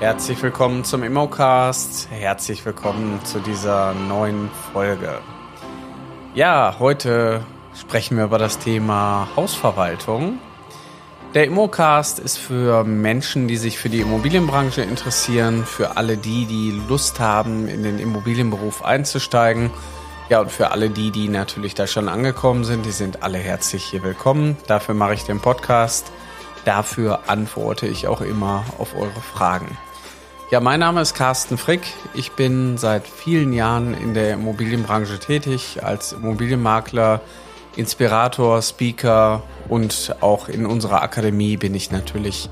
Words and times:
Herzlich 0.00 0.40
willkommen 0.44 0.84
zum 0.84 1.02
Immocast. 1.02 2.08
Herzlich 2.12 2.64
willkommen 2.64 3.18
zu 3.24 3.40
dieser 3.40 3.94
neuen 3.94 4.48
Folge. 4.72 5.18
Ja, 6.36 6.76
heute 6.78 7.44
sprechen 7.74 8.16
wir 8.16 8.26
über 8.26 8.38
das 8.38 8.60
Thema 8.60 9.26
Hausverwaltung. 9.34 10.38
Der 11.34 11.46
Immocast 11.46 12.20
ist 12.20 12.38
für 12.38 12.84
Menschen, 12.84 13.48
die 13.48 13.56
sich 13.56 13.76
für 13.76 13.88
die 13.88 14.00
Immobilienbranche 14.00 14.82
interessieren, 14.82 15.64
für 15.64 15.96
alle 15.96 16.16
die, 16.16 16.46
die 16.46 16.80
Lust 16.88 17.18
haben, 17.18 17.66
in 17.66 17.82
den 17.82 17.98
Immobilienberuf 17.98 18.84
einzusteigen. 18.84 19.70
Ja, 20.28 20.40
und 20.42 20.52
für 20.52 20.70
alle 20.70 20.90
die, 20.90 21.10
die 21.10 21.28
natürlich 21.28 21.74
da 21.74 21.88
schon 21.88 22.08
angekommen 22.08 22.62
sind, 22.62 22.86
die 22.86 22.92
sind 22.92 23.24
alle 23.24 23.38
herzlich 23.38 23.82
hier 23.82 24.04
willkommen. 24.04 24.58
Dafür 24.68 24.94
mache 24.94 25.14
ich 25.14 25.24
den 25.24 25.40
Podcast. 25.40 26.12
Dafür 26.64 27.28
antworte 27.28 27.88
ich 27.88 28.06
auch 28.06 28.20
immer 28.20 28.64
auf 28.78 28.94
eure 28.94 29.20
Fragen. 29.34 29.76
Ja, 30.50 30.60
mein 30.60 30.80
Name 30.80 31.02
ist 31.02 31.12
Carsten 31.12 31.58
Frick. 31.58 31.82
Ich 32.14 32.32
bin 32.32 32.78
seit 32.78 33.06
vielen 33.06 33.52
Jahren 33.52 33.92
in 33.92 34.14
der 34.14 34.32
Immobilienbranche 34.32 35.18
tätig 35.18 35.80
als 35.82 36.14
Immobilienmakler, 36.14 37.20
Inspirator, 37.76 38.62
Speaker 38.62 39.42
und 39.68 40.16
auch 40.22 40.48
in 40.48 40.64
unserer 40.64 41.02
Akademie 41.02 41.58
bin 41.58 41.74
ich 41.74 41.90
natürlich 41.90 42.48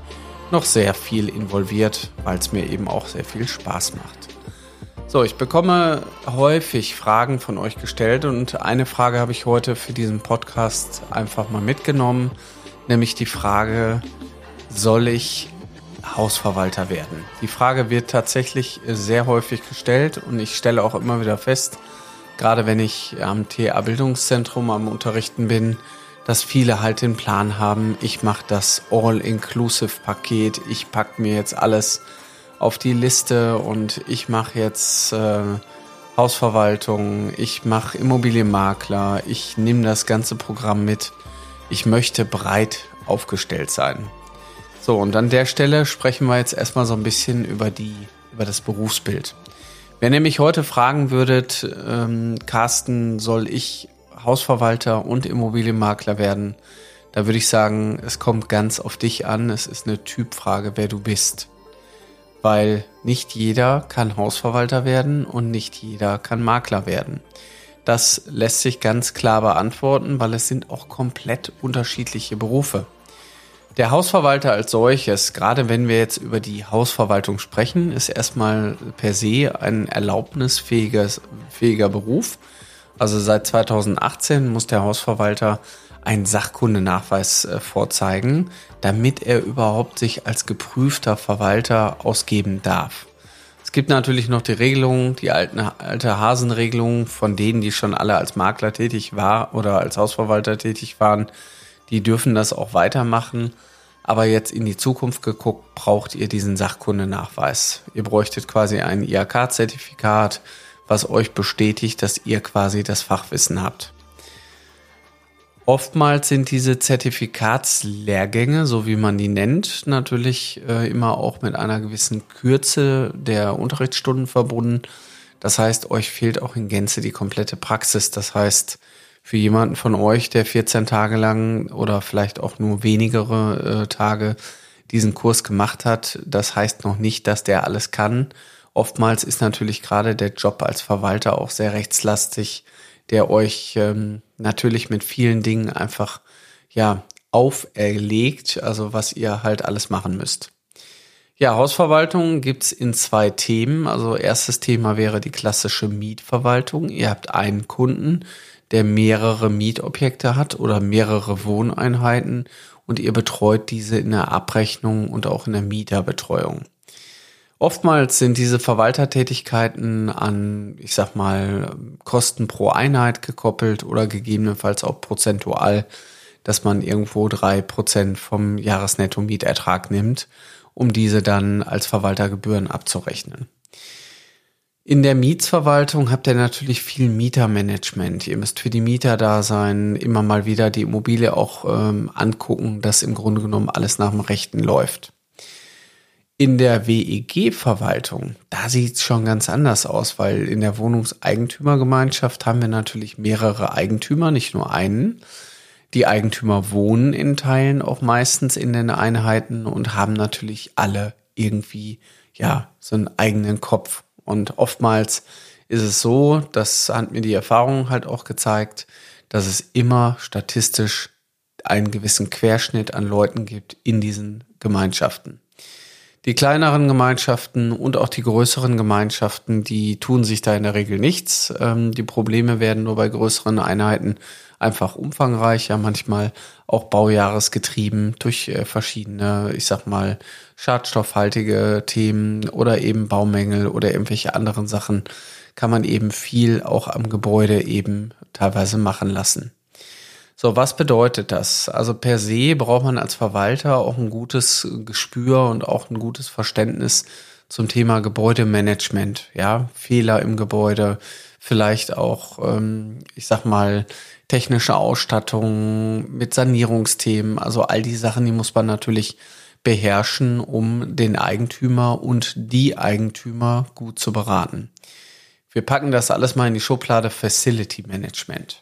noch 0.51 0.63
sehr 0.63 0.93
viel 0.93 1.27
involviert, 1.27 2.11
weil 2.23 2.37
es 2.37 2.51
mir 2.51 2.69
eben 2.69 2.87
auch 2.87 3.07
sehr 3.07 3.25
viel 3.25 3.47
Spaß 3.47 3.95
macht. 3.95 4.27
So, 5.07 5.23
ich 5.23 5.33
bekomme 5.33 6.03
häufig 6.27 6.95
Fragen 6.95 7.39
von 7.39 7.57
euch 7.57 7.77
gestellt 7.77 8.25
und 8.25 8.61
eine 8.61 8.85
Frage 8.85 9.19
habe 9.19 9.31
ich 9.31 9.47
heute 9.47 9.75
für 9.75 9.93
diesen 9.93 10.19
Podcast 10.19 11.01
einfach 11.09 11.49
mal 11.49 11.63
mitgenommen, 11.63 12.29
nämlich 12.87 13.15
die 13.15 13.25
Frage, 13.25 14.03
soll 14.69 15.07
ich 15.07 15.49
Hausverwalter 16.15 16.89
werden? 16.89 17.25
Die 17.41 17.47
Frage 17.47 17.89
wird 17.89 18.09
tatsächlich 18.09 18.79
sehr 18.85 19.25
häufig 19.25 19.67
gestellt 19.67 20.17
und 20.17 20.39
ich 20.39 20.55
stelle 20.55 20.83
auch 20.83 20.95
immer 20.95 21.19
wieder 21.19 21.37
fest, 21.37 21.79
gerade 22.37 22.65
wenn 22.65 22.79
ich 22.79 23.17
am 23.21 23.49
TA 23.49 23.81
Bildungszentrum 23.81 24.69
am 24.69 24.87
Unterrichten 24.87 25.47
bin, 25.47 25.77
dass 26.25 26.43
viele 26.43 26.81
halt 26.81 27.01
den 27.01 27.15
Plan 27.15 27.57
haben, 27.57 27.97
ich 28.01 28.21
mache 28.21 28.43
das 28.47 28.83
All-Inclusive-Paket, 28.91 30.61
ich 30.69 30.91
pack 30.91 31.19
mir 31.19 31.35
jetzt 31.35 31.57
alles 31.57 32.01
auf 32.59 32.77
die 32.77 32.93
Liste 32.93 33.57
und 33.57 34.01
ich 34.07 34.29
mache 34.29 34.59
jetzt 34.59 35.13
äh, 35.13 35.41
Hausverwaltung, 36.17 37.31
ich 37.37 37.63
mache 37.63 37.97
Immobilienmakler, 37.97 39.21
ich 39.27 39.57
nehme 39.57 39.83
das 39.83 40.05
ganze 40.05 40.35
Programm 40.35 40.83
mit. 40.83 41.13
Ich 41.69 41.85
möchte 41.85 42.25
breit 42.25 42.85
aufgestellt 43.05 43.69
sein. 43.69 44.09
So, 44.87 44.95
und 44.95 45.17
an 45.17 45.29
der 45.29 45.45
Stelle 45.45 45.85
sprechen 45.85 46.27
wir 46.27 46.37
jetzt 46.37 46.53
erstmal 46.53 46.85
so 46.85 46.93
ein 46.93 47.03
bisschen 47.03 47.43
über 47.43 47.69
die, 47.69 47.93
über 48.31 48.45
das 48.45 48.61
Berufsbild. 48.61 49.35
Wenn 49.99 50.13
ihr 50.13 50.21
mich 50.21 50.39
heute 50.39 50.63
fragen 50.63 51.11
würdet, 51.11 51.69
ähm, 51.85 52.37
Carsten, 52.45 53.19
soll 53.19 53.49
ich 53.49 53.89
Hausverwalter 54.23 55.05
und 55.05 55.25
Immobilienmakler 55.25 56.17
werden? 56.17 56.55
Da 57.11 57.25
würde 57.25 57.37
ich 57.37 57.49
sagen, 57.49 57.99
es 58.01 58.17
kommt 58.19 58.47
ganz 58.47 58.79
auf 58.79 58.95
dich 58.95 59.25
an. 59.25 59.49
Es 59.49 59.67
ist 59.67 59.87
eine 59.87 60.05
Typfrage, 60.05 60.71
wer 60.75 60.87
du 60.87 61.01
bist. 61.01 61.49
Weil 62.41 62.85
nicht 63.03 63.35
jeder 63.35 63.81
kann 63.89 64.15
Hausverwalter 64.15 64.85
werden 64.85 65.25
und 65.25 65.51
nicht 65.51 65.75
jeder 65.75 66.17
kann 66.17 66.41
Makler 66.41 66.85
werden. 66.85 67.19
Das 67.83 68.21
lässt 68.27 68.61
sich 68.61 68.79
ganz 68.79 69.13
klar 69.13 69.41
beantworten, 69.41 70.21
weil 70.21 70.33
es 70.33 70.47
sind 70.47 70.69
auch 70.69 70.87
komplett 70.87 71.51
unterschiedliche 71.61 72.37
Berufe. 72.37 72.85
Der 73.75 73.91
Hausverwalter 73.91 74.53
als 74.53 74.71
solches, 74.71 75.33
gerade 75.33 75.69
wenn 75.69 75.87
wir 75.87 75.99
jetzt 75.99 76.17
über 76.17 76.39
die 76.39 76.65
Hausverwaltung 76.65 77.37
sprechen, 77.37 77.91
ist 77.91 78.09
erstmal 78.09 78.75
per 78.97 79.13
se 79.13 79.53
ein 79.59 79.87
erlaubnisfähiger 79.87 81.89
Beruf. 81.89 82.39
Also 82.97 83.19
seit 83.19 83.45
2018 83.45 84.47
muss 84.47 84.65
der 84.65 84.81
Hausverwalter 84.81 85.59
einen 86.07 86.25
Sachkundenachweis 86.25 87.45
äh, 87.45 87.59
vorzeigen, 87.59 88.49
damit 88.81 89.21
er 89.21 89.43
überhaupt 89.43 89.99
sich 89.99 90.25
als 90.25 90.45
geprüfter 90.45 91.17
Verwalter 91.17 91.97
ausgeben 92.05 92.61
darf. 92.63 93.05
Es 93.63 93.73
gibt 93.73 93.89
natürlich 93.89 94.29
noch 94.29 94.41
die 94.41 94.53
Regelungen, 94.53 95.17
die 95.17 95.31
alten, 95.31 95.59
alte 95.59 96.17
Hasenregelungen 96.17 97.05
von 97.05 97.35
denen, 97.35 97.59
die 97.59 97.73
schon 97.73 97.93
alle 97.93 98.15
als 98.15 98.37
Makler 98.37 98.71
tätig 98.71 99.17
war 99.17 99.53
oder 99.53 99.79
als 99.79 99.97
Hausverwalter 99.97 100.57
tätig 100.57 101.01
waren. 101.01 101.27
Die 101.89 102.01
dürfen 102.01 102.35
das 102.35 102.53
auch 102.53 102.73
weitermachen. 102.73 103.53
Aber 104.03 104.25
jetzt 104.25 104.51
in 104.51 104.65
die 104.65 104.77
Zukunft 104.77 105.21
geguckt, 105.21 105.75
braucht 105.75 106.15
ihr 106.15 106.29
diesen 106.29 106.55
Sachkundenachweis. 106.55 107.81
Ihr 107.93 108.03
bräuchtet 108.03 108.47
quasi 108.47 108.79
ein 108.79 109.03
IHK-Zertifikat, 109.03 110.41
was 110.87 111.09
euch 111.09 111.33
bestätigt, 111.33 112.01
dass 112.01 112.21
ihr 112.25 112.39
quasi 112.39 112.83
das 112.83 113.01
Fachwissen 113.01 113.61
habt. 113.61 113.93
Oftmals 115.65 116.29
sind 116.29 116.49
diese 116.49 116.79
Zertifikatslehrgänge, 116.79 118.65
so 118.65 118.85
wie 118.85 118.95
man 118.95 119.17
die 119.17 119.27
nennt, 119.27 119.85
natürlich 119.85 120.61
äh, 120.65 120.89
immer 120.89 121.17
auch 121.17 121.41
mit 121.41 121.55
einer 121.55 121.81
gewissen 121.81 122.25
Kürze 122.29 123.11
der 123.13 123.59
Unterrichtsstunden 123.59 124.27
verbunden. 124.27 124.83
Das 125.41 125.59
heißt, 125.59 125.91
euch 125.91 126.09
fehlt 126.09 126.41
auch 126.41 126.55
in 126.55 126.69
Gänze 126.69 127.01
die 127.01 127.11
komplette 127.11 127.57
Praxis. 127.57 128.11
Das 128.11 128.33
heißt, 128.33 128.79
für 129.27 129.35
jemanden 129.35 129.75
von 129.75 129.93
euch, 129.93 130.29
der 130.29 130.45
14 130.45 130.85
Tage 130.85 131.17
lang 131.17 131.69
oder 131.73 131.99
vielleicht 131.99 132.39
auch 132.39 132.59
nur 132.59 132.83
wenigere 132.83 133.81
äh, 133.81 133.87
Tage 133.87 134.37
diesen 134.89 135.15
Kurs 135.15 135.43
gemacht 135.43 135.83
hat, 135.83 136.17
das 136.25 136.55
heißt 136.55 136.85
noch 136.85 136.97
nicht, 136.97 137.27
dass 137.27 137.43
der 137.43 137.65
alles 137.65 137.91
kann. 137.91 138.29
Oftmals 138.73 139.25
ist 139.25 139.41
natürlich 139.41 139.81
gerade 139.81 140.15
der 140.15 140.29
Job 140.29 140.63
als 140.63 140.79
Verwalter 140.79 141.41
auch 141.41 141.49
sehr 141.49 141.73
rechtslastig, 141.73 142.63
der 143.09 143.29
euch 143.29 143.73
ähm, 143.75 144.21
natürlich 144.37 144.89
mit 144.89 145.03
vielen 145.03 145.43
Dingen 145.43 145.71
einfach 145.71 146.21
ja 146.69 147.03
auferlegt, 147.31 148.63
also 148.63 148.93
was 148.93 149.11
ihr 149.11 149.43
halt 149.43 149.65
alles 149.65 149.89
machen 149.89 150.15
müsst. 150.15 150.53
Ja, 151.35 151.53
Hausverwaltung 151.55 152.39
gibt's 152.39 152.71
in 152.71 152.93
zwei 152.93 153.29
Themen. 153.29 153.87
Also 153.87 154.15
erstes 154.15 154.61
Thema 154.61 154.95
wäre 154.95 155.19
die 155.19 155.29
klassische 155.29 155.87
Mietverwaltung. 155.87 156.89
Ihr 156.89 157.09
habt 157.09 157.35
einen 157.35 157.67
Kunden, 157.67 158.21
der 158.71 158.83
mehrere 158.83 159.49
Mietobjekte 159.49 160.35
hat 160.35 160.59
oder 160.59 160.79
mehrere 160.79 161.45
Wohneinheiten 161.45 162.45
und 162.85 162.99
ihr 162.99 163.13
betreut 163.13 163.69
diese 163.69 163.97
in 163.97 164.11
der 164.11 164.31
Abrechnung 164.31 165.09
und 165.09 165.27
auch 165.27 165.47
in 165.47 165.53
der 165.53 165.61
Mieterbetreuung. 165.61 166.63
Oftmals 167.59 168.19
sind 168.19 168.37
diese 168.37 168.59
Verwaltertätigkeiten 168.59 170.09
an, 170.09 170.75
ich 170.79 170.93
sag 170.93 171.15
mal, 171.15 171.75
Kosten 172.03 172.47
pro 172.47 172.69
Einheit 172.69 173.23
gekoppelt 173.23 173.83
oder 173.83 174.05
gegebenenfalls 174.05 174.83
auch 174.83 175.01
prozentual, 175.01 175.87
dass 176.43 176.63
man 176.63 176.81
irgendwo 176.81 177.27
drei 177.27 177.61
Prozent 177.61 178.19
vom 178.19 178.59
Jahresnetto-Mietertrag 178.59 179.89
nimmt, 179.89 180.27
um 180.75 180.93
diese 180.93 181.23
dann 181.23 181.63
als 181.63 181.87
Verwaltergebühren 181.87 182.67
abzurechnen. 182.67 183.47
In 184.89 185.03
der 185.03 185.15
Mietsverwaltung 185.15 186.11
habt 186.11 186.27
ihr 186.27 186.33
natürlich 186.33 186.81
viel 186.81 187.09
Mietermanagement. 187.09 188.25
Ihr 188.25 188.37
müsst 188.37 188.61
für 188.61 188.69
die 188.69 188.79
Mieter 188.79 189.17
da 189.17 189.43
sein, 189.43 189.97
immer 189.97 190.23
mal 190.23 190.45
wieder 190.45 190.69
die 190.69 190.83
Immobilie 190.83 191.35
auch 191.35 191.65
ähm, 191.65 192.09
angucken, 192.13 192.81
dass 192.81 193.03
im 193.03 193.13
Grunde 193.13 193.41
genommen 193.41 193.67
alles 193.69 193.97
nach 193.97 194.11
dem 194.11 194.21
Rechten 194.21 194.59
läuft. 194.59 195.11
In 196.37 196.57
der 196.57 196.87
WEG-Verwaltung, 196.87 198.37
da 198.49 198.69
sieht 198.69 198.95
es 198.95 199.03
schon 199.03 199.25
ganz 199.25 199.49
anders 199.49 199.85
aus, 199.85 200.19
weil 200.19 200.47
in 200.47 200.61
der 200.61 200.77
Wohnungseigentümergemeinschaft 200.77 202.45
haben 202.45 202.61
wir 202.61 202.69
natürlich 202.69 203.17
mehrere 203.17 203.73
Eigentümer, 203.73 204.31
nicht 204.31 204.53
nur 204.53 204.71
einen. 204.71 205.19
Die 205.95 206.07
Eigentümer 206.07 206.71
wohnen 206.71 207.11
in 207.11 207.35
Teilen 207.35 207.81
auch 207.81 207.99
meistens 207.99 208.55
in 208.55 208.71
den 208.71 208.89
Einheiten 208.89 209.65
und 209.65 209.95
haben 209.95 210.13
natürlich 210.13 210.71
alle 210.75 211.13
irgendwie, 211.35 211.99
ja, 212.33 212.69
so 212.79 212.95
einen 212.95 213.09
eigenen 213.17 213.59
Kopf 213.59 214.05
und 214.27 214.57
oftmals 214.57 215.23
ist 215.69 215.81
es 215.81 216.01
so, 216.01 216.41
das 216.51 216.89
hat 216.89 217.11
mir 217.11 217.21
die 217.21 217.33
Erfahrung 217.33 217.89
halt 217.89 218.05
auch 218.05 218.25
gezeigt, 218.25 218.85
dass 219.29 219.47
es 219.47 219.61
immer 219.73 220.17
statistisch 220.19 221.09
einen 221.63 221.91
gewissen 221.91 222.29
Querschnitt 222.29 222.93
an 222.93 223.07
Leuten 223.07 223.45
gibt 223.45 223.77
in 223.83 224.01
diesen 224.01 224.43
Gemeinschaften. 224.59 225.39
Die 226.27 226.35
kleineren 226.35 226.89
Gemeinschaften 226.89 227.71
und 227.71 227.95
auch 227.95 228.09
die 228.09 228.21
größeren 228.21 228.75
Gemeinschaften, 228.75 229.63
die 229.63 229.97
tun 229.97 230.25
sich 230.25 230.41
da 230.41 230.57
in 230.57 230.63
der 230.63 230.73
Regel 230.73 230.99
nichts. 230.99 231.53
Ähm, 231.57 231.93
die 231.93 232.03
Probleme 232.03 232.59
werden 232.59 232.83
nur 232.83 232.97
bei 232.97 233.07
größeren 233.07 233.59
Einheiten 233.59 234.17
einfach 234.59 234.97
umfangreicher, 234.97 235.77
manchmal 235.77 236.33
auch 236.67 236.89
baujahresgetrieben 236.89 238.15
durch 238.19 238.49
äh, 238.49 238.65
verschiedene, 238.65 239.53
ich 239.55 239.65
sag 239.65 239.87
mal, 239.87 240.19
schadstoffhaltige 240.57 241.83
Themen 241.85 242.49
oder 242.49 242.79
eben 242.79 243.07
Baumängel 243.07 243.67
oder 243.67 243.93
irgendwelche 243.93 244.35
anderen 244.35 244.67
Sachen 244.67 245.05
kann 245.55 245.71
man 245.71 245.85
eben 245.85 246.11
viel 246.11 246.61
auch 246.61 246.89
am 246.89 247.07
Gebäude 247.07 247.65
eben 247.65 248.09
teilweise 248.33 248.77
machen 248.77 249.09
lassen. 249.09 249.53
So, 250.39 250.55
was 250.55 250.75
bedeutet 250.75 251.31
das? 251.31 251.67
Also 251.67 251.95
per 251.95 252.19
se 252.19 252.55
braucht 252.55 252.85
man 252.85 252.99
als 252.99 253.15
Verwalter 253.15 253.77
auch 253.77 253.97
ein 253.97 254.11
gutes 254.11 254.67
Gespür 254.85 255.49
und 255.49 255.67
auch 255.67 255.89
ein 255.89 255.97
gutes 255.97 256.27
Verständnis 256.27 257.05
zum 257.49 257.67
Thema 257.67 258.01
Gebäudemanagement, 258.01 259.31
ja, 259.33 259.71
Fehler 259.73 260.21
im 260.21 260.37
Gebäude, 260.37 260.99
vielleicht 261.39 261.97
auch, 261.97 262.37
ähm, 262.55 262.99
ich 263.15 263.25
sag 263.25 263.45
mal, 263.45 263.87
technische 264.27 264.75
Ausstattung 264.75 266.11
mit 266.11 266.35
Sanierungsthemen, 266.35 267.39
also 267.39 267.63
all 267.63 267.81
die 267.81 267.95
Sachen, 267.95 268.25
die 268.25 268.31
muss 268.31 268.53
man 268.53 268.67
natürlich 268.67 269.17
beherrschen, 269.63 270.39
um 270.39 270.95
den 270.95 271.15
Eigentümer 271.15 272.03
und 272.03 272.33
die 272.35 272.77
Eigentümer 272.77 273.65
gut 273.73 273.97
zu 273.97 274.13
beraten. 274.13 274.69
Wir 275.51 275.63
packen 275.63 275.89
das 275.89 276.11
alles 276.11 276.35
mal 276.35 276.47
in 276.47 276.53
die 276.53 276.59
Schublade 276.59 277.09
Facility 277.09 277.85
Management. 277.87 278.61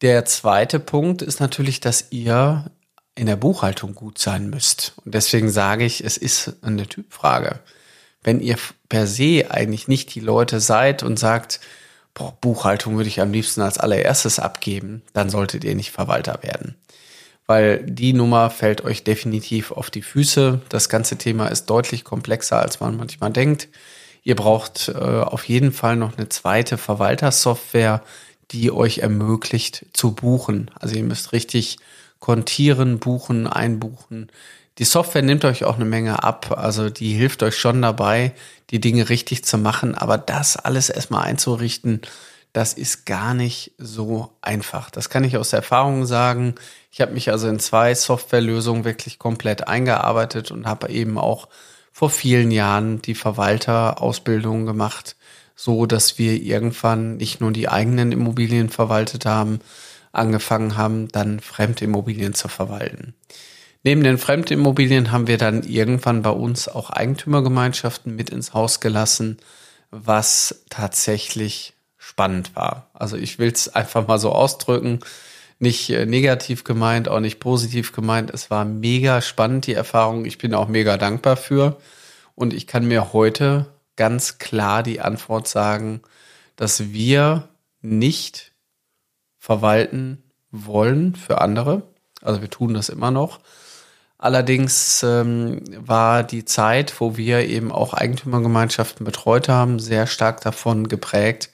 Der 0.00 0.24
zweite 0.24 0.78
Punkt 0.78 1.22
ist 1.22 1.40
natürlich, 1.40 1.80
dass 1.80 2.06
ihr 2.10 2.70
in 3.16 3.26
der 3.26 3.36
Buchhaltung 3.36 3.94
gut 3.94 4.18
sein 4.18 4.48
müsst. 4.48 4.92
Und 5.04 5.14
deswegen 5.14 5.50
sage 5.50 5.84
ich, 5.84 6.04
es 6.04 6.16
ist 6.16 6.54
eine 6.62 6.86
Typfrage. 6.86 7.58
Wenn 8.22 8.40
ihr 8.40 8.56
per 8.88 9.08
se 9.08 9.46
eigentlich 9.50 9.88
nicht 9.88 10.14
die 10.14 10.20
Leute 10.20 10.60
seid 10.60 11.02
und 11.02 11.18
sagt, 11.18 11.60
boah, 12.14 12.36
Buchhaltung 12.40 12.96
würde 12.96 13.08
ich 13.08 13.20
am 13.20 13.32
liebsten 13.32 13.60
als 13.60 13.78
allererstes 13.78 14.38
abgeben, 14.38 15.02
dann 15.14 15.30
solltet 15.30 15.64
ihr 15.64 15.74
nicht 15.74 15.90
Verwalter 15.90 16.42
werden. 16.42 16.76
Weil 17.46 17.84
die 17.84 18.12
Nummer 18.12 18.50
fällt 18.50 18.84
euch 18.84 19.02
definitiv 19.02 19.72
auf 19.72 19.90
die 19.90 20.02
Füße. 20.02 20.60
Das 20.68 20.88
ganze 20.88 21.16
Thema 21.16 21.48
ist 21.48 21.66
deutlich 21.66 22.04
komplexer, 22.04 22.60
als 22.60 22.78
man 22.78 22.96
manchmal 22.96 23.32
denkt. 23.32 23.68
Ihr 24.22 24.36
braucht 24.36 24.90
äh, 24.90 24.92
auf 24.92 25.44
jeden 25.44 25.72
Fall 25.72 25.96
noch 25.96 26.18
eine 26.18 26.28
zweite 26.28 26.76
Verwaltersoftware, 26.76 28.02
die 28.50 28.70
euch 28.70 28.98
ermöglicht 28.98 29.86
zu 29.92 30.12
buchen. 30.12 30.70
Also 30.78 30.96
ihr 30.96 31.04
müsst 31.04 31.32
richtig 31.32 31.78
kontieren, 32.18 32.98
buchen, 32.98 33.46
einbuchen. 33.46 34.30
Die 34.78 34.84
Software 34.84 35.22
nimmt 35.22 35.44
euch 35.44 35.64
auch 35.64 35.76
eine 35.76 35.84
Menge 35.84 36.22
ab, 36.22 36.56
also 36.56 36.88
die 36.88 37.12
hilft 37.12 37.42
euch 37.42 37.56
schon 37.56 37.82
dabei, 37.82 38.32
die 38.70 38.80
Dinge 38.80 39.08
richtig 39.08 39.44
zu 39.44 39.58
machen, 39.58 39.96
aber 39.96 40.18
das 40.18 40.56
alles 40.56 40.88
erstmal 40.88 41.24
einzurichten, 41.24 42.02
das 42.52 42.72
ist 42.74 43.04
gar 43.04 43.34
nicht 43.34 43.72
so 43.76 44.32
einfach. 44.40 44.90
Das 44.90 45.10
kann 45.10 45.24
ich 45.24 45.36
aus 45.36 45.52
Erfahrung 45.52 46.06
sagen. 46.06 46.54
Ich 46.90 47.00
habe 47.00 47.12
mich 47.12 47.30
also 47.30 47.48
in 47.48 47.60
zwei 47.60 47.94
Softwarelösungen 47.94 48.84
wirklich 48.84 49.18
komplett 49.18 49.68
eingearbeitet 49.68 50.50
und 50.50 50.66
habe 50.66 50.88
eben 50.88 51.18
auch 51.18 51.48
vor 51.92 52.10
vielen 52.10 52.50
Jahren 52.50 53.02
die 53.02 53.14
Verwalterausbildung 53.14 54.66
gemacht, 54.66 55.16
so 55.60 55.86
dass 55.86 56.18
wir 56.18 56.40
irgendwann 56.40 57.16
nicht 57.16 57.40
nur 57.40 57.50
die 57.50 57.68
eigenen 57.68 58.12
Immobilien 58.12 58.68
verwaltet 58.68 59.26
haben, 59.26 59.58
angefangen 60.12 60.76
haben, 60.76 61.08
dann 61.08 61.40
Fremdimmobilien 61.40 62.32
zu 62.32 62.46
verwalten. 62.46 63.14
Neben 63.82 64.04
den 64.04 64.18
Fremdimmobilien 64.18 65.10
haben 65.10 65.26
wir 65.26 65.36
dann 65.36 65.64
irgendwann 65.64 66.22
bei 66.22 66.30
uns 66.30 66.68
auch 66.68 66.90
Eigentümergemeinschaften 66.90 68.14
mit 68.14 68.30
ins 68.30 68.54
Haus 68.54 68.78
gelassen, 68.78 69.38
was 69.90 70.62
tatsächlich 70.70 71.74
spannend 71.96 72.54
war. 72.54 72.90
Also 72.94 73.16
ich 73.16 73.40
will 73.40 73.50
es 73.50 73.74
einfach 73.74 74.06
mal 74.06 74.20
so 74.20 74.30
ausdrücken, 74.30 75.00
nicht 75.58 75.90
äh, 75.90 76.06
negativ 76.06 76.62
gemeint, 76.62 77.08
auch 77.08 77.18
nicht 77.18 77.40
positiv 77.40 77.90
gemeint. 77.90 78.30
Es 78.30 78.48
war 78.48 78.64
mega 78.64 79.20
spannend, 79.22 79.66
die 79.66 79.74
Erfahrung. 79.74 80.24
Ich 80.24 80.38
bin 80.38 80.54
auch 80.54 80.68
mega 80.68 80.96
dankbar 80.96 81.36
für. 81.36 81.78
Und 82.36 82.54
ich 82.54 82.68
kann 82.68 82.86
mir 82.86 83.12
heute 83.12 83.66
ganz 83.98 84.38
klar 84.38 84.82
die 84.82 85.00
Antwort 85.02 85.46
sagen, 85.48 86.00
dass 86.56 86.92
wir 86.92 87.48
nicht 87.82 88.52
verwalten 89.38 90.22
wollen 90.50 91.14
für 91.14 91.40
andere. 91.42 91.82
Also 92.22 92.40
wir 92.40 92.48
tun 92.48 92.72
das 92.72 92.88
immer 92.88 93.10
noch. 93.10 93.40
Allerdings 94.16 95.02
ähm, 95.04 95.62
war 95.76 96.24
die 96.24 96.44
Zeit, 96.44 97.00
wo 97.00 97.16
wir 97.16 97.46
eben 97.46 97.70
auch 97.70 97.92
Eigentümergemeinschaften 97.92 99.04
betreut 99.04 99.48
haben, 99.48 99.78
sehr 99.78 100.06
stark 100.06 100.40
davon 100.40 100.88
geprägt, 100.88 101.50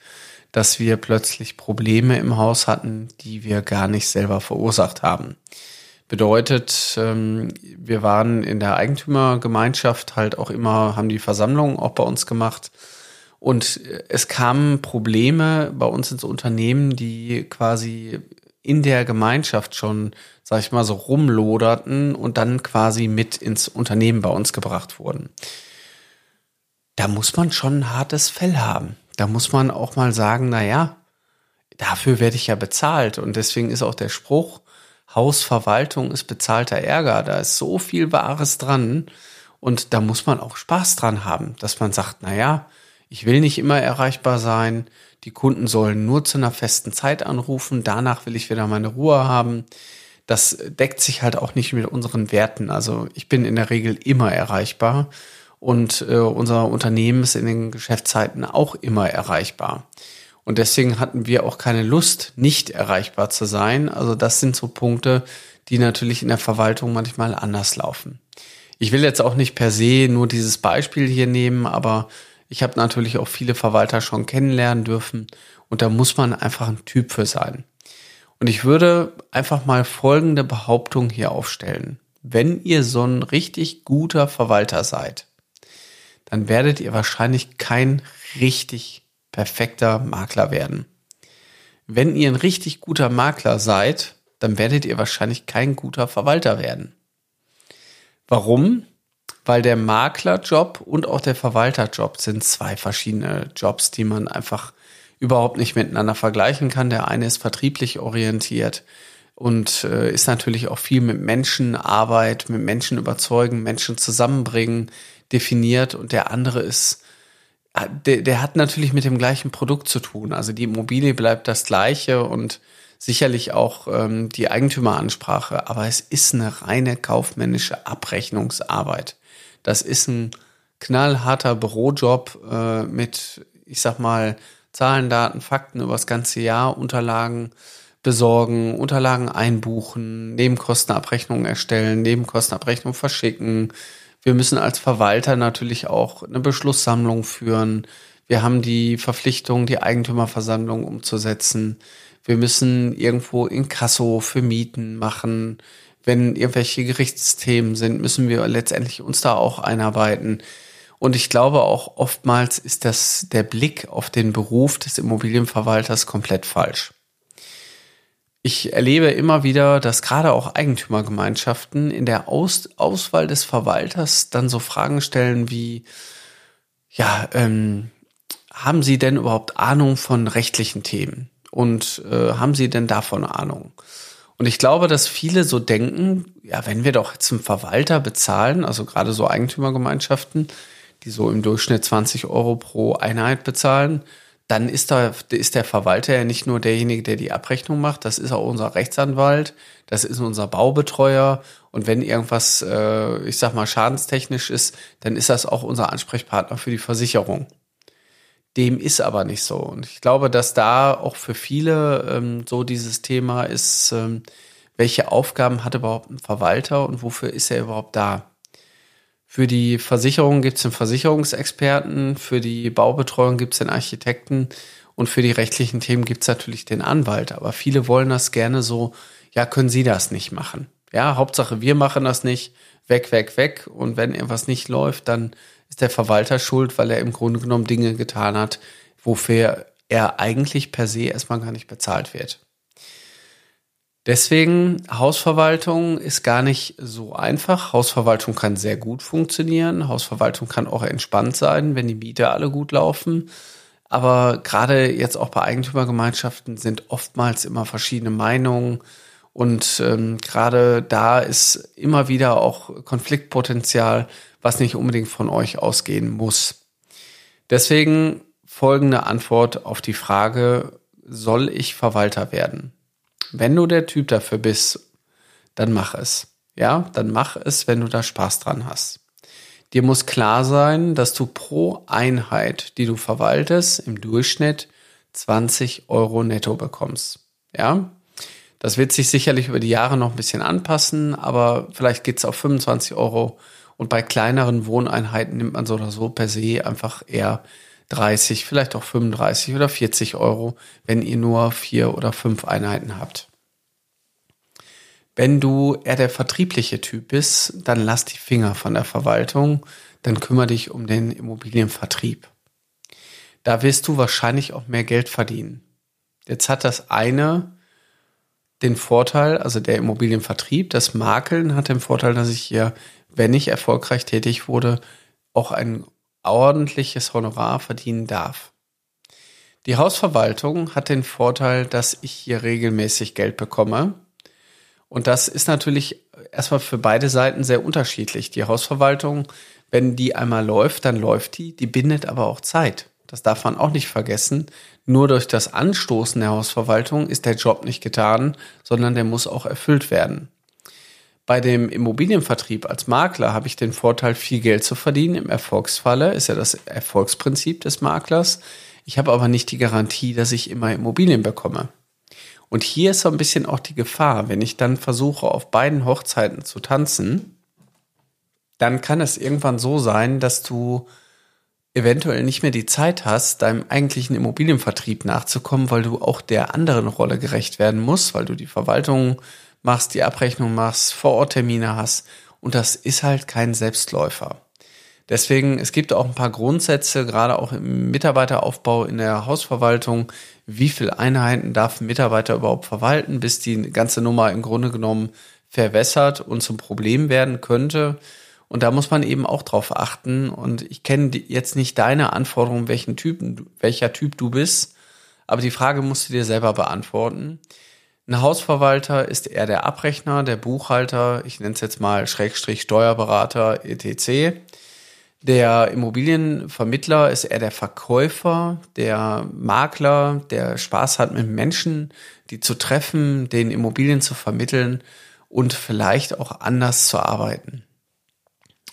dass 0.51 0.79
wir 0.79 0.97
plötzlich 0.97 1.57
Probleme 1.57 2.17
im 2.17 2.37
Haus 2.37 2.67
hatten, 2.67 3.09
die 3.21 3.43
wir 3.43 3.61
gar 3.61 3.87
nicht 3.87 4.07
selber 4.07 4.39
verursacht 4.39 5.03
haben. 5.03 5.35
Bedeutet, 6.07 6.95
ähm, 6.97 7.49
wir 7.77 8.03
waren 8.03 8.43
in 8.43 8.59
der 8.59 8.75
Eigentümergemeinschaft 8.77 10.15
halt 10.15 10.37
auch 10.37 10.49
immer, 10.49 10.95
haben 10.95 11.09
die 11.09 11.19
Versammlungen 11.19 11.77
auch 11.77 11.91
bei 11.91 12.03
uns 12.03 12.25
gemacht 12.25 12.71
und 13.39 13.79
es 14.09 14.27
kamen 14.27 14.81
Probleme 14.81 15.71
bei 15.77 15.85
uns 15.85 16.11
ins 16.11 16.23
Unternehmen, 16.23 16.95
die 16.95 17.43
quasi 17.49 18.19
in 18.63 18.81
der 18.81 19.05
Gemeinschaft 19.05 19.75
schon, 19.75 20.15
sag 20.43 20.59
ich 20.59 20.71
mal, 20.71 20.83
so 20.83 20.95
rumloderten 20.95 22.15
und 22.15 22.37
dann 22.37 22.63
quasi 22.63 23.07
mit 23.07 23.37
ins 23.37 23.67
Unternehmen 23.67 24.21
bei 24.21 24.29
uns 24.29 24.53
gebracht 24.53 24.99
wurden. 24.99 25.29
Da 26.95 27.07
muss 27.07 27.35
man 27.35 27.51
schon 27.51 27.79
ein 27.79 27.93
hartes 27.93 28.29
Fell 28.29 28.57
haben. 28.57 28.95
Da 29.17 29.27
muss 29.27 29.51
man 29.51 29.69
auch 29.69 29.95
mal 29.95 30.11
sagen, 30.11 30.49
na 30.49 30.63
ja, 30.63 30.95
dafür 31.77 32.19
werde 32.19 32.37
ich 32.37 32.47
ja 32.47 32.55
bezahlt. 32.55 33.19
Und 33.19 33.35
deswegen 33.35 33.69
ist 33.69 33.83
auch 33.83 33.95
der 33.95 34.09
Spruch, 34.09 34.61
Hausverwaltung 35.15 36.11
ist 36.11 36.25
bezahlter 36.25 36.77
Ärger. 36.77 37.23
Da 37.23 37.39
ist 37.39 37.57
so 37.57 37.79
viel 37.79 38.11
Wahres 38.11 38.57
dran. 38.57 39.07
Und 39.59 39.93
da 39.93 40.01
muss 40.01 40.25
man 40.27 40.39
auch 40.39 40.57
Spaß 40.57 40.97
dran 40.97 41.25
haben, 41.25 41.55
dass 41.59 41.79
man 41.79 41.91
sagt, 41.91 42.17
na 42.21 42.35
ja, 42.35 42.67
ich 43.09 43.25
will 43.25 43.39
nicht 43.39 43.57
immer 43.57 43.79
erreichbar 43.79 44.37
sein. 44.39 44.87
Die 45.23 45.31
Kunden 45.31 45.67
sollen 45.67 46.05
nur 46.05 46.23
zu 46.23 46.37
einer 46.37 46.51
festen 46.51 46.91
Zeit 46.91 47.25
anrufen. 47.25 47.83
Danach 47.83 48.25
will 48.25 48.35
ich 48.35 48.49
wieder 48.49 48.67
meine 48.67 48.89
Ruhe 48.89 49.27
haben. 49.27 49.65
Das 50.27 50.57
deckt 50.67 50.99
sich 51.01 51.21
halt 51.21 51.37
auch 51.37 51.55
nicht 51.55 51.73
mit 51.73 51.85
unseren 51.85 52.31
Werten. 52.31 52.69
Also 52.69 53.07
ich 53.13 53.29
bin 53.29 53.45
in 53.45 53.55
der 53.55 53.69
Regel 53.69 53.95
immer 53.95 54.31
erreichbar 54.31 55.09
und 55.59 56.05
äh, 56.07 56.17
unser 56.17 56.67
Unternehmen 56.67 57.23
ist 57.23 57.35
in 57.35 57.45
den 57.45 57.71
Geschäftszeiten 57.71 58.45
auch 58.45 58.75
immer 58.75 59.09
erreichbar. 59.09 59.87
Und 60.45 60.59
deswegen 60.59 60.99
hatten 60.99 61.25
wir 61.25 61.43
auch 61.43 61.57
keine 61.57 61.83
Lust, 61.83 62.33
nicht 62.35 62.69
erreichbar 62.69 63.29
zu 63.29 63.45
sein. 63.45 63.89
Also 63.89 64.15
das 64.15 64.39
sind 64.39 64.55
so 64.55 64.67
Punkte, 64.67 65.23
die 65.67 65.79
natürlich 65.79 66.21
in 66.21 66.27
der 66.27 66.37
Verwaltung 66.37 66.93
manchmal 66.93 67.33
anders 67.35 67.75
laufen. 67.75 68.19
Ich 68.77 68.91
will 68.91 69.03
jetzt 69.03 69.21
auch 69.21 69.35
nicht 69.35 69.55
per 69.55 69.71
se 69.71 70.07
nur 70.09 70.27
dieses 70.27 70.59
Beispiel 70.59 71.07
hier 71.07 71.27
nehmen, 71.27 71.65
aber 71.65 72.07
ich 72.47 72.61
habe 72.61 72.73
natürlich 72.77 73.17
auch 73.17 73.27
viele 73.27 73.55
Verwalter 73.55 74.01
schon 74.01 74.27
kennenlernen 74.27 74.83
dürfen 74.83 75.27
und 75.69 75.81
da 75.81 75.89
muss 75.89 76.17
man 76.17 76.33
einfach 76.33 76.67
ein 76.67 76.85
Typ 76.85 77.11
für 77.11 77.25
sein. 77.25 77.63
Und 78.39 78.47
ich 78.47 78.65
würde 78.65 79.13
einfach 79.31 79.65
mal 79.65 79.85
folgende 79.85 80.43
Behauptung 80.43 81.09
hier 81.09 81.31
aufstellen. 81.31 81.99
Wenn 82.21 82.63
ihr 82.63 82.83
so 82.83 83.03
ein 83.03 83.23
richtig 83.23 83.85
guter 83.85 84.27
Verwalter 84.27 84.83
seid, 84.83 85.25
dann 86.25 86.49
werdet 86.49 86.79
ihr 86.79 86.91
wahrscheinlich 86.91 87.57
kein 87.57 88.01
richtig 88.39 89.04
perfekter 89.35 89.99
Makler 89.99 90.49
werden. 90.49 90.85
Wenn 91.87 92.15
ihr 92.15 92.29
ein 92.29 92.35
richtig 92.35 92.79
guter 92.79 93.09
Makler 93.09 93.59
seid, 93.59 94.15
dann 94.39 94.57
werdet 94.57 94.85
ihr 94.85 94.97
wahrscheinlich 94.97 95.45
kein 95.45 95.75
guter 95.75 96.07
Verwalter 96.07 96.59
werden. 96.59 96.95
Warum? 98.27 98.85
weil 99.45 99.61
der 99.61 99.75
Maklerjob 99.75 100.81
und 100.81 101.07
auch 101.07 101.21
der 101.21 101.35
Verwalterjob 101.35 102.19
sind 102.19 102.43
zwei 102.43 102.75
verschiedene 102.75 103.51
Jobs, 103.55 103.91
die 103.91 104.03
man 104.03 104.27
einfach 104.27 104.73
überhaupt 105.19 105.57
nicht 105.57 105.75
miteinander 105.75 106.15
vergleichen 106.15 106.69
kann. 106.69 106.89
Der 106.89 107.07
eine 107.07 107.27
ist 107.27 107.37
vertrieblich 107.37 107.99
orientiert 107.99 108.83
und 109.35 109.83
äh, 109.83 110.11
ist 110.11 110.27
natürlich 110.27 110.67
auch 110.67 110.79
viel 110.79 111.01
mit 111.01 111.21
Menschenarbeit, 111.21 112.49
mit 112.49 112.61
Menschen 112.61 112.97
überzeugen, 112.97 113.63
Menschen 113.63 113.97
zusammenbringen 113.97 114.91
definiert 115.31 115.93
und 115.95 116.11
der 116.11 116.31
andere 116.31 116.61
ist 116.61 117.03
der, 118.05 118.21
der 118.21 118.41
hat 118.41 118.55
natürlich 118.55 118.93
mit 118.93 119.03
dem 119.03 119.17
gleichen 119.17 119.51
Produkt 119.51 119.87
zu 119.87 119.99
tun. 119.99 120.33
Also 120.33 120.53
die 120.53 120.63
Immobilie 120.63 121.13
bleibt 121.13 121.47
das 121.47 121.65
gleiche 121.65 122.23
und 122.23 122.59
sicherlich 122.97 123.53
auch 123.53 123.87
ähm, 123.87 124.29
die 124.29 124.49
Eigentümeransprache, 124.49 125.69
aber 125.69 125.85
es 125.87 125.99
ist 125.99 126.33
eine 126.33 126.61
reine 126.61 126.95
kaufmännische 126.95 127.85
Abrechnungsarbeit. 127.85 129.17
Das 129.63 129.81
ist 129.81 130.07
ein 130.07 130.31
knallharter 130.79 131.55
Bürojob 131.55 132.39
äh, 132.49 132.83
mit, 132.83 133.45
ich 133.65 133.81
sag 133.81 133.99
mal, 133.99 134.37
Zahlen, 134.71 135.09
Daten, 135.09 135.41
Fakten 135.41 135.81
über 135.81 135.93
das 135.93 136.07
ganze 136.07 136.41
Jahr, 136.41 136.77
Unterlagen 136.77 137.51
besorgen, 138.03 138.77
Unterlagen 138.77 139.29
einbuchen, 139.29 140.35
Nebenkostenabrechnungen 140.35 141.45
erstellen, 141.45 142.03
Nebenkostenabrechnung 142.03 142.93
verschicken. 142.93 143.73
Wir 144.25 144.33
müssen 144.33 144.57
als 144.57 144.77
Verwalter 144.77 145.37
natürlich 145.37 145.87
auch 145.87 146.23
eine 146.23 146.41
Beschlusssammlung 146.41 147.23
führen. 147.23 147.87
Wir 148.27 148.43
haben 148.43 148.61
die 148.61 148.97
Verpflichtung, 148.97 149.65
die 149.65 149.81
Eigentümerversammlung 149.81 150.83
umzusetzen. 150.83 151.77
Wir 152.25 152.35
müssen 152.35 152.93
irgendwo 152.97 153.47
in 153.47 153.69
Kasso 153.69 154.19
für 154.19 154.41
Mieten 154.41 154.97
machen 154.97 155.59
wenn 156.05 156.35
irgendwelche 156.35 156.85
Gerichtsthemen 156.85 157.75
sind, 157.75 157.99
müssen 157.99 158.29
wir 158.29 158.47
letztendlich 158.47 159.01
uns 159.01 159.21
da 159.21 159.33
auch 159.33 159.59
einarbeiten. 159.59 160.41
Und 160.99 161.15
ich 161.15 161.29
glaube 161.29 161.61
auch 161.61 161.97
oftmals 161.97 162.59
ist 162.59 162.85
das 162.85 163.27
der 163.31 163.43
Blick 163.43 163.89
auf 163.89 164.09
den 164.09 164.31
Beruf 164.31 164.77
des 164.77 164.97
Immobilienverwalters 164.97 166.05
komplett 166.05 166.45
falsch. 166.45 166.93
Ich 168.47 168.73
erlebe 168.73 169.07
immer 169.07 169.41
wieder, 169.41 169.79
dass 169.79 170.03
gerade 170.03 170.31
auch 170.31 170.53
Eigentümergemeinschaften 170.53 171.89
in 171.89 172.05
der 172.05 172.29
Aus 172.29 172.69
Auswahl 172.75 173.25
des 173.25 173.43
Verwalters 173.43 174.29
dann 174.29 174.49
so 174.49 174.59
Fragen 174.59 175.01
stellen 175.01 175.49
wie, 175.49 175.83
ja, 176.91 177.27
ähm, 177.33 177.89
haben 178.53 178.83
Sie 178.83 178.99
denn 178.99 179.17
überhaupt 179.17 179.57
Ahnung 179.57 179.97
von 179.97 180.27
rechtlichen 180.27 180.83
Themen? 180.83 181.31
Und 181.49 182.03
äh, 182.07 182.33
haben 182.33 182.53
Sie 182.53 182.69
denn 182.69 182.85
davon 182.85 183.25
Ahnung? 183.25 183.71
Und 184.37 184.45
ich 184.45 184.59
glaube, 184.59 184.87
dass 184.87 185.07
viele 185.07 185.43
so 185.43 185.57
denken, 185.57 186.35
ja, 186.43 186.67
wenn 186.67 186.83
wir 186.83 186.91
doch 186.91 187.13
jetzt 187.13 187.31
einen 187.31 187.41
Verwalter 187.41 187.99
bezahlen, 187.99 188.63
also 188.63 188.85
gerade 188.85 189.13
so 189.13 189.27
Eigentümergemeinschaften, 189.27 190.49
die 191.01 191.09
so 191.09 191.31
im 191.31 191.41
Durchschnitt 191.41 191.83
20 191.83 192.25
Euro 192.25 192.57
pro 192.57 192.93
Einheit 192.93 193.43
bezahlen, 193.43 194.03
dann 194.47 194.69
ist 194.69 194.91
da 194.91 195.11
ist 195.29 195.55
der 195.55 195.63
Verwalter 195.63 196.15
ja 196.15 196.23
nicht 196.23 196.45
nur 196.45 196.59
derjenige, 196.59 197.01
der 197.03 197.15
die 197.15 197.31
Abrechnung 197.31 197.81
macht, 197.81 198.05
das 198.05 198.19
ist 198.19 198.31
auch 198.31 198.45
unser 198.45 198.75
Rechtsanwalt, 198.75 199.55
das 199.87 200.03
ist 200.03 200.19
unser 200.19 200.47
Baubetreuer 200.47 201.41
und 201.71 201.87
wenn 201.87 202.01
irgendwas, 202.01 202.61
äh, 202.61 203.17
ich 203.27 203.37
sag 203.39 203.53
mal, 203.55 203.65
schadenstechnisch 203.67 204.51
ist, 204.51 204.77
dann 204.99 205.15
ist 205.15 205.29
das 205.29 205.45
auch 205.45 205.63
unser 205.63 205.91
Ansprechpartner 205.91 206.57
für 206.57 206.69
die 206.71 206.77
Versicherung. 206.77 207.47
Dem 208.57 208.79
ist 208.79 209.01
aber 209.01 209.25
nicht 209.25 209.43
so 209.43 209.57
und 209.57 209.85
ich 209.85 209.99
glaube, 210.01 210.29
dass 210.29 210.53
da 210.53 210.93
auch 210.93 211.15
für 211.15 211.33
viele 211.33 212.05
ähm, 212.09 212.45
so 212.47 212.63
dieses 212.63 213.01
Thema 213.01 213.43
ist, 213.43 213.91
ähm, 213.91 214.23
welche 214.77 215.11
Aufgaben 215.11 215.63
hat 215.63 215.75
überhaupt 215.75 216.09
ein 216.11 216.19
Verwalter 216.19 216.87
und 216.87 217.01
wofür 217.01 217.31
ist 217.31 217.51
er 217.51 217.61
überhaupt 217.61 217.95
da? 217.95 218.34
Für 219.35 219.47
die 219.47 219.79
Versicherung 219.79 220.41
gibt 220.41 220.59
es 220.59 220.63
einen 220.63 220.71
Versicherungsexperten, 220.71 222.15
für 222.15 222.39
die 222.39 222.69
Baubetreuung 222.69 223.35
gibt 223.37 223.53
es 223.53 223.57
den 223.57 223.69
Architekten 223.69 224.47
und 224.95 225.09
für 225.09 225.21
die 225.21 225.31
rechtlichen 225.31 225.81
Themen 225.81 226.05
gibt 226.05 226.21
es 226.21 226.29
natürlich 226.29 226.63
den 226.63 226.81
Anwalt. 226.81 227.33
Aber 227.33 227.51
viele 227.51 227.89
wollen 227.89 228.07
das 228.07 228.31
gerne 228.31 228.63
so, 228.63 228.93
ja, 229.33 229.45
können 229.45 229.67
Sie 229.67 229.83
das 229.83 230.09
nicht 230.09 230.31
machen? 230.31 230.67
Ja, 230.93 231.17
Hauptsache 231.17 231.59
wir 231.59 231.75
machen 231.75 232.05
das 232.05 232.23
nicht, 232.23 232.55
weg, 232.87 233.11
weg, 233.11 233.35
weg. 233.35 233.67
Und 233.67 233.97
wenn 233.97 234.13
irgendwas 234.13 234.47
nicht 234.47 234.69
läuft, 234.69 235.09
dann 235.09 235.35
ist 235.69 235.81
der 235.81 235.89
Verwalter 235.89 236.39
schuld, 236.39 236.77
weil 236.77 236.89
er 236.89 236.99
im 236.99 237.11
Grunde 237.11 237.41
genommen 237.41 237.67
Dinge 237.67 237.95
getan 237.95 238.37
hat, 238.37 238.61
wofür 239.03 239.65
er 239.89 240.21
eigentlich 240.21 240.71
per 240.71 240.87
se 240.87 241.07
erstmal 241.07 241.41
gar 241.41 241.51
nicht 241.51 241.67
bezahlt 241.67 242.13
wird. 242.13 242.44
Deswegen, 244.05 244.83
Hausverwaltung 244.91 245.97
ist 245.97 246.23
gar 246.23 246.43
nicht 246.43 246.75
so 246.77 247.13
einfach. 247.13 247.73
Hausverwaltung 247.73 248.35
kann 248.35 248.55
sehr 248.55 248.77
gut 248.77 249.01
funktionieren. 249.01 249.87
Hausverwaltung 249.87 250.47
kann 250.47 250.67
auch 250.67 250.83
entspannt 250.83 251.35
sein, 251.35 251.73
wenn 251.73 251.87
die 251.87 251.95
Mieter 251.95 252.31
alle 252.31 252.51
gut 252.51 252.71
laufen. 252.71 253.31
Aber 253.89 254.41
gerade 254.43 254.91
jetzt 254.91 255.15
auch 255.15 255.29
bei 255.29 255.41
Eigentümergemeinschaften 255.41 256.57
sind 256.57 256.83
oftmals 256.89 257.45
immer 257.45 257.65
verschiedene 257.65 258.11
Meinungen. 258.11 258.81
Und 259.33 259.81
ähm, 259.83 260.17
gerade 260.19 260.83
da 260.83 261.19
ist 261.19 261.55
immer 261.75 262.07
wieder 262.07 262.37
auch 262.37 262.85
Konfliktpotenzial, 262.85 264.07
was 264.41 264.59
nicht 264.59 264.75
unbedingt 264.75 265.07
von 265.07 265.29
euch 265.29 265.57
ausgehen 265.57 266.11
muss. 266.11 266.67
Deswegen 267.49 268.21
folgende 268.45 269.03
Antwort 269.03 269.65
auf 269.65 269.81
die 269.81 269.93
Frage, 269.93 270.79
soll 271.03 271.49
ich 271.49 271.75
Verwalter 271.75 272.31
werden? 272.31 272.71
Wenn 273.31 273.55
du 273.55 273.67
der 273.67 273.85
Typ 273.85 274.07
dafür 274.07 274.37
bist, 274.37 274.79
dann 275.55 275.73
mach 275.73 275.93
es. 275.93 276.27
Ja, 276.55 276.89
dann 276.93 277.11
mach 277.11 277.35
es, 277.35 277.67
wenn 277.67 277.81
du 277.81 277.87
da 277.87 278.03
Spaß 278.03 278.39
dran 278.39 278.65
hast. 278.65 278.99
Dir 279.73 279.81
muss 279.81 280.05
klar 280.05 280.45
sein, 280.45 280.95
dass 280.95 281.13
du 281.13 281.25
pro 281.25 281.83
Einheit, 281.87 282.77
die 282.77 282.85
du 282.85 282.95
verwaltest, 282.95 283.79
im 283.79 283.99
Durchschnitt 283.99 284.69
20 285.13 285.89
Euro 285.89 286.23
netto 286.23 286.55
bekommst. 286.55 287.19
Ja, 287.57 287.91
das 288.59 288.77
wird 288.77 288.93
sich 288.93 289.09
sicherlich 289.09 289.47
über 289.47 289.59
die 289.59 289.69
Jahre 289.69 289.97
noch 289.97 290.11
ein 290.11 290.15
bisschen 290.15 290.41
anpassen, 290.41 291.13
aber 291.13 291.67
vielleicht 291.73 292.03
geht 292.03 292.19
es 292.19 292.25
auf 292.25 292.35
25 292.35 292.95
Euro. 292.95 293.37
Und 293.77 293.89
bei 293.89 294.01
kleineren 294.01 294.65
Wohneinheiten 294.65 295.37
nimmt 295.37 295.53
man 295.53 295.65
so 295.65 295.75
oder 295.75 295.91
so 295.91 296.09
per 296.09 296.29
se 296.29 296.65
einfach 296.65 297.03
eher 297.07 297.43
30, 297.89 298.45
vielleicht 298.45 298.75
auch 298.75 298.83
35 298.83 299.55
oder 299.55 299.69
40 299.69 300.15
Euro, 300.15 300.55
wenn 300.85 301.01
ihr 301.01 301.17
nur 301.17 301.51
vier 301.51 301.95
oder 301.95 302.13
fünf 302.13 302.45
Einheiten 302.45 302.97
habt. 302.97 303.29
Wenn 305.15 305.39
du 305.39 305.75
eher 305.83 305.95
der 305.95 306.09
vertriebliche 306.09 306.81
Typ 306.81 307.09
bist, 307.09 307.67
dann 307.67 307.79
lass 307.79 308.05
die 308.05 308.17
Finger 308.17 308.53
von 308.53 308.73
der 308.73 308.83
Verwaltung, 308.83 309.65
dann 310.01 310.19
kümmere 310.19 310.47
dich 310.47 310.71
um 310.71 310.87
den 310.87 311.11
Immobilienvertrieb. 311.11 312.27
Da 313.43 313.61
wirst 313.61 313.87
du 313.87 313.97
wahrscheinlich 313.97 314.53
auch 314.53 314.67
mehr 314.67 314.83
Geld 314.83 315.07
verdienen. 315.07 315.63
Jetzt 316.27 316.49
hat 316.49 316.63
das 316.63 316.89
eine 316.89 317.55
den 318.61 318.75
Vorteil, 318.75 319.37
also 319.37 319.59
der 319.59 319.77
Immobilienvertrieb, 319.77 320.69
das 320.69 320.93
Makeln 320.93 321.55
hat 321.55 321.69
den 321.69 321.79
Vorteil, 321.79 322.13
dass 322.13 322.29
ich 322.29 322.41
hier, 322.41 322.73
wenn 323.09 323.33
ich 323.33 323.47
erfolgreich 323.47 324.05
tätig 324.05 324.47
wurde, 324.47 324.81
auch 325.33 325.51
ein 325.51 325.85
ordentliches 326.25 327.13
Honorar 327.13 327.59
verdienen 327.59 328.07
darf. 328.07 328.51
Die 329.65 329.77
Hausverwaltung 329.77 330.75
hat 330.75 330.89
den 330.89 331.03
Vorteil, 331.03 331.65
dass 331.65 331.97
ich 332.01 332.11
hier 332.11 332.43
regelmäßig 332.43 333.15
Geld 333.15 333.37
bekomme. 333.37 333.95
Und 334.89 335.07
das 335.07 335.27
ist 335.27 335.47
natürlich 335.47 336.01
erstmal 336.31 336.59
für 336.59 336.77
beide 336.77 337.09
Seiten 337.09 337.43
sehr 337.43 337.65
unterschiedlich. 337.65 338.29
Die 338.29 338.43
Hausverwaltung, 338.43 339.27
wenn 339.71 339.95
die 339.95 340.15
einmal 340.15 340.45
läuft, 340.45 340.85
dann 340.85 340.97
läuft 340.97 341.37
die, 341.37 341.55
die 341.55 341.67
bindet 341.67 342.05
aber 342.05 342.27
auch 342.27 342.41
Zeit. 342.41 342.89
Das 343.07 343.23
darf 343.23 343.43
man 343.43 343.57
auch 343.57 343.71
nicht 343.71 343.87
vergessen. 343.87 344.47
Nur 344.85 345.07
durch 345.07 345.27
das 345.27 345.53
Anstoßen 345.53 346.21
der 346.21 346.29
Hausverwaltung 346.29 347.09
ist 347.09 347.25
der 347.25 347.35
Job 347.35 347.65
nicht 347.65 347.81
getan, 347.81 348.37
sondern 348.63 348.95
der 348.95 349.03
muss 349.03 349.27
auch 349.27 349.45
erfüllt 349.45 349.91
werden. 349.91 350.29
Bei 351.25 351.41
dem 351.41 351.69
Immobilienvertrieb 351.69 352.69
als 352.69 352.87
Makler 352.87 353.33
habe 353.33 353.47
ich 353.47 353.55
den 353.55 353.73
Vorteil, 353.73 354.13
viel 354.13 354.41
Geld 354.41 354.63
zu 354.63 354.75
verdienen. 354.75 355.15
Im 355.15 355.29
Erfolgsfalle 355.29 356.13
ist 356.13 356.27
ja 356.27 356.35
das 356.35 356.53
Erfolgsprinzip 356.53 357.61
des 357.61 357.81
Maklers. 357.81 358.41
Ich 358.85 358.99
habe 358.99 359.11
aber 359.11 359.27
nicht 359.27 359.49
die 359.49 359.57
Garantie, 359.57 360.13
dass 360.13 360.31
ich 360.31 360.51
immer 360.51 360.71
Immobilien 360.71 361.23
bekomme. 361.23 361.69
Und 362.49 362.63
hier 362.63 362.91
ist 362.91 363.01
so 363.01 363.09
ein 363.09 363.17
bisschen 363.17 363.47
auch 363.47 363.59
die 363.59 363.73
Gefahr, 363.73 364.29
wenn 364.29 364.41
ich 364.41 364.55
dann 364.55 364.77
versuche, 364.77 365.27
auf 365.27 365.49
beiden 365.49 365.83
Hochzeiten 365.85 366.45
zu 366.45 366.59
tanzen, 366.59 367.37
dann 368.59 368.81
kann 368.81 369.01
es 369.01 369.17
irgendwann 369.17 369.57
so 369.57 369.79
sein, 369.79 370.19
dass 370.19 370.43
du 370.43 370.87
eventuell 371.73 372.23
nicht 372.23 372.43
mehr 372.43 372.51
die 372.51 372.67
Zeit 372.67 373.03
hast, 373.03 373.41
deinem 373.41 373.65
eigentlichen 373.67 374.15
Immobilienvertrieb 374.15 375.05
nachzukommen, 375.05 375.71
weil 375.71 375.81
du 375.81 375.99
auch 375.99 376.21
der 376.21 376.53
anderen 376.53 376.87
Rolle 376.87 377.17
gerecht 377.17 377.59
werden 377.59 377.81
musst, 377.81 378.13
weil 378.13 378.25
du 378.25 378.35
die 378.35 378.45
Verwaltung 378.45 379.21
machst, 379.65 379.93
die 379.93 380.03
Abrechnung 380.03 380.55
machst, 380.55 380.93
Vororttermine 380.93 381.75
hast. 381.75 382.07
Und 382.39 382.55
das 382.55 382.75
ist 382.75 383.03
halt 383.03 383.27
kein 383.27 383.53
Selbstläufer. 383.53 384.41
Deswegen, 385.07 385.59
es 385.59 385.71
gibt 385.71 385.93
auch 385.93 386.05
ein 386.05 386.15
paar 386.15 386.31
Grundsätze, 386.31 387.05
gerade 387.05 387.37
auch 387.37 387.51
im 387.51 387.91
Mitarbeiteraufbau 387.91 388.85
in 388.85 388.97
der 388.97 389.25
Hausverwaltung. 389.27 390.11
Wie 390.47 390.69
viele 390.69 390.97
Einheiten 390.97 391.53
darf 391.53 391.79
ein 391.79 391.87
Mitarbeiter 391.87 392.35
überhaupt 392.35 392.65
verwalten, 392.65 393.19
bis 393.19 393.39
die 393.39 393.71
ganze 393.71 394.01
Nummer 394.01 394.31
im 394.31 394.41
Grunde 394.41 394.71
genommen 394.71 395.09
verwässert 395.49 396.21
und 396.21 396.41
zum 396.41 396.57
Problem 396.57 397.09
werden 397.09 397.39
könnte? 397.41 397.97
Und 398.47 398.63
da 398.63 398.71
muss 398.71 398.89
man 398.89 399.03
eben 399.03 399.25
auch 399.27 399.43
drauf 399.43 399.75
achten. 399.75 400.29
Und 400.29 400.63
ich 400.63 400.81
kenne 400.81 401.11
jetzt 401.27 401.55
nicht 401.55 401.77
deine 401.77 402.13
Anforderungen, 402.13 402.67
welchen 402.67 402.95
Typen, 402.95 403.47
welcher 403.59 403.93
Typ 403.93 404.17
du 404.17 404.31
bist. 404.31 404.75
Aber 405.27 405.41
die 405.41 405.51
Frage 405.51 405.81
musst 405.81 406.09
du 406.09 406.13
dir 406.13 406.25
selber 406.25 406.53
beantworten. 406.53 407.39
Ein 408.07 408.21
Hausverwalter 408.21 409.07
ist 409.07 409.25
eher 409.25 409.47
der 409.47 409.65
Abrechner, 409.65 410.21
der 410.21 410.35
Buchhalter, 410.35 411.23
ich 411.25 411.39
nenne 411.39 411.55
es 411.55 411.61
jetzt 411.61 411.81
mal 411.81 412.05
Schrägstrich 412.05 412.61
Steuerberater 412.61 413.65
etc. 413.65 414.37
Der 415.23 415.71
Immobilienvermittler 415.71 417.09
ist 417.09 417.23
eher 417.23 417.39
der 417.39 417.49
Verkäufer, 417.49 418.61
der 418.75 419.27
Makler, 419.33 420.21
der 420.29 420.59
Spaß 420.59 420.99
hat 420.99 421.13
mit 421.13 421.27
Menschen, 421.27 421.91
die 422.29 422.39
zu 422.39 422.53
treffen, 422.53 423.27
den 423.29 423.49
Immobilien 423.49 424.01
zu 424.01 424.13
vermitteln 424.13 424.83
und 425.27 425.53
vielleicht 425.53 426.19
auch 426.19 426.41
anders 426.41 426.87
zu 426.87 426.99
arbeiten. 426.99 427.63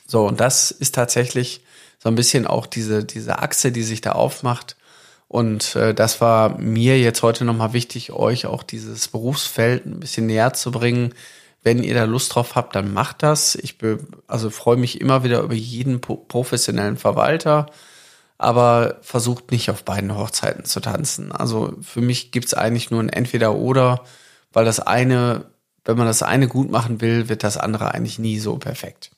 So, 0.07 0.27
und 0.27 0.41
das 0.41 0.71
ist 0.71 0.95
tatsächlich 0.95 1.65
so 1.99 2.11
ein 2.11 2.17
bisschen 2.17 2.47
auch 2.47 2.67
diese, 2.67 3.03
diese 3.03 3.39
Achse, 3.39 3.73
die 3.73 3.83
sich 3.83 4.03
da 4.03 4.13
aufmacht 4.13 4.77
und 5.33 5.77
äh, 5.77 5.95
das 5.95 6.21
war 6.21 6.59
mir 6.59 7.01
jetzt 7.01 7.23
heute 7.23 7.47
nochmal 7.47 7.73
wichtig, 7.73 8.13
euch 8.13 8.45
auch 8.45 8.63
dieses 8.63 9.09
Berufsfeld 9.09 9.87
ein 9.87 9.99
bisschen 9.99 10.27
näher 10.27 10.53
zu 10.53 10.71
bringen. 10.71 11.15
Wenn 11.63 11.83
ihr 11.83 11.95
da 11.95 12.05
Lust 12.05 12.35
drauf 12.35 12.55
habt, 12.55 12.77
dann 12.77 12.93
macht 12.93 13.23
das. 13.23 13.55
Ich 13.55 13.79
be 13.79 13.99
also 14.27 14.51
freue 14.51 14.77
mich 14.77 15.01
immer 15.01 15.25
wieder 15.25 15.41
über 15.41 15.55
jeden 15.55 16.03
professionellen 16.03 16.99
Verwalter, 16.99 17.67
aber 18.37 18.99
versucht 19.01 19.53
nicht 19.53 19.71
auf 19.71 19.85
beiden 19.85 20.15
Hochzeiten 20.15 20.67
zu 20.67 20.81
tanzen. 20.81 21.33
Also 21.33 21.79
für 21.81 22.03
mich 22.03 22.31
gibt's 22.33 22.53
eigentlich 22.53 22.91
nur 22.91 23.01
ein 23.01 23.09
Entweder-Oder, 23.09 24.05
weil 24.53 24.67
das 24.67 24.81
eine, 24.81 25.47
wenn 25.87 25.97
man 25.97 26.07
das 26.07 26.23
eine 26.23 26.47
gut 26.47 26.71
machen 26.71 27.01
will, 27.01 27.31
wird 27.31 27.43
das 27.43 27.57
andere 27.57 27.95
eigentlich 27.95 28.19
nie 28.19 28.39
so 28.39 28.59
perfekt. 28.59 29.13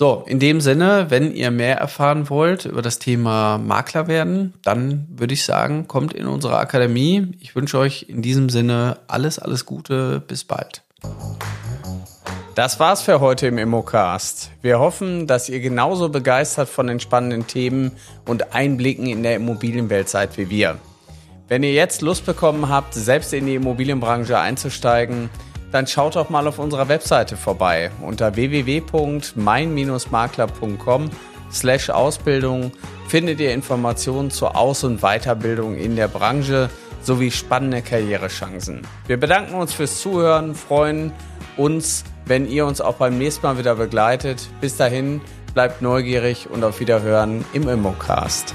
So, 0.00 0.24
in 0.26 0.38
dem 0.38 0.62
Sinne, 0.62 1.10
wenn 1.10 1.34
ihr 1.34 1.50
mehr 1.50 1.76
erfahren 1.76 2.30
wollt 2.30 2.64
über 2.64 2.80
das 2.80 2.98
Thema 2.98 3.58
Makler 3.58 4.08
werden, 4.08 4.54
dann 4.62 5.06
würde 5.10 5.34
ich 5.34 5.44
sagen, 5.44 5.88
kommt 5.88 6.14
in 6.14 6.26
unsere 6.26 6.56
Akademie. 6.56 7.32
Ich 7.38 7.54
wünsche 7.54 7.76
euch 7.76 8.06
in 8.08 8.22
diesem 8.22 8.48
Sinne 8.48 8.96
alles, 9.08 9.38
alles 9.38 9.66
Gute. 9.66 10.22
Bis 10.26 10.44
bald. 10.44 10.80
Das 12.54 12.80
war's 12.80 13.02
für 13.02 13.20
heute 13.20 13.48
im 13.48 13.58
Immocast. 13.58 14.50
Wir 14.62 14.78
hoffen, 14.78 15.26
dass 15.26 15.50
ihr 15.50 15.60
genauso 15.60 16.08
begeistert 16.08 16.70
von 16.70 16.86
den 16.86 16.98
spannenden 16.98 17.46
Themen 17.46 17.92
und 18.24 18.54
Einblicken 18.54 19.04
in 19.04 19.22
der 19.22 19.36
Immobilienwelt 19.36 20.08
seid 20.08 20.38
wie 20.38 20.48
wir. 20.48 20.78
Wenn 21.46 21.62
ihr 21.62 21.74
jetzt 21.74 22.00
Lust 22.00 22.24
bekommen 22.24 22.70
habt, 22.70 22.94
selbst 22.94 23.34
in 23.34 23.44
die 23.44 23.56
Immobilienbranche 23.56 24.38
einzusteigen, 24.38 25.28
dann 25.72 25.86
schaut 25.86 26.16
doch 26.16 26.30
mal 26.30 26.46
auf 26.46 26.58
unserer 26.58 26.88
Webseite 26.88 27.36
vorbei 27.36 27.90
unter 28.02 28.34
www.mein-makler.com 28.34 31.10
slash 31.52 31.90
Ausbildung 31.90 32.72
findet 33.08 33.40
ihr 33.40 33.52
Informationen 33.52 34.30
zur 34.30 34.56
Aus- 34.56 34.84
und 34.84 35.00
Weiterbildung 35.00 35.76
in 35.76 35.96
der 35.96 36.08
Branche 36.08 36.70
sowie 37.02 37.30
spannende 37.30 37.82
Karrierechancen. 37.82 38.82
Wir 39.06 39.18
bedanken 39.18 39.54
uns 39.54 39.72
fürs 39.72 40.00
Zuhören, 40.00 40.54
freuen 40.54 41.12
uns, 41.56 42.04
wenn 42.26 42.48
ihr 42.48 42.66
uns 42.66 42.80
auch 42.80 42.94
beim 42.94 43.18
nächsten 43.18 43.46
Mal 43.46 43.58
wieder 43.58 43.74
begleitet. 43.74 44.48
Bis 44.60 44.76
dahin, 44.76 45.20
bleibt 45.54 45.82
neugierig 45.82 46.48
und 46.50 46.62
auf 46.62 46.80
Wiederhören 46.80 47.44
im 47.52 47.68
Immocast. 47.68 48.54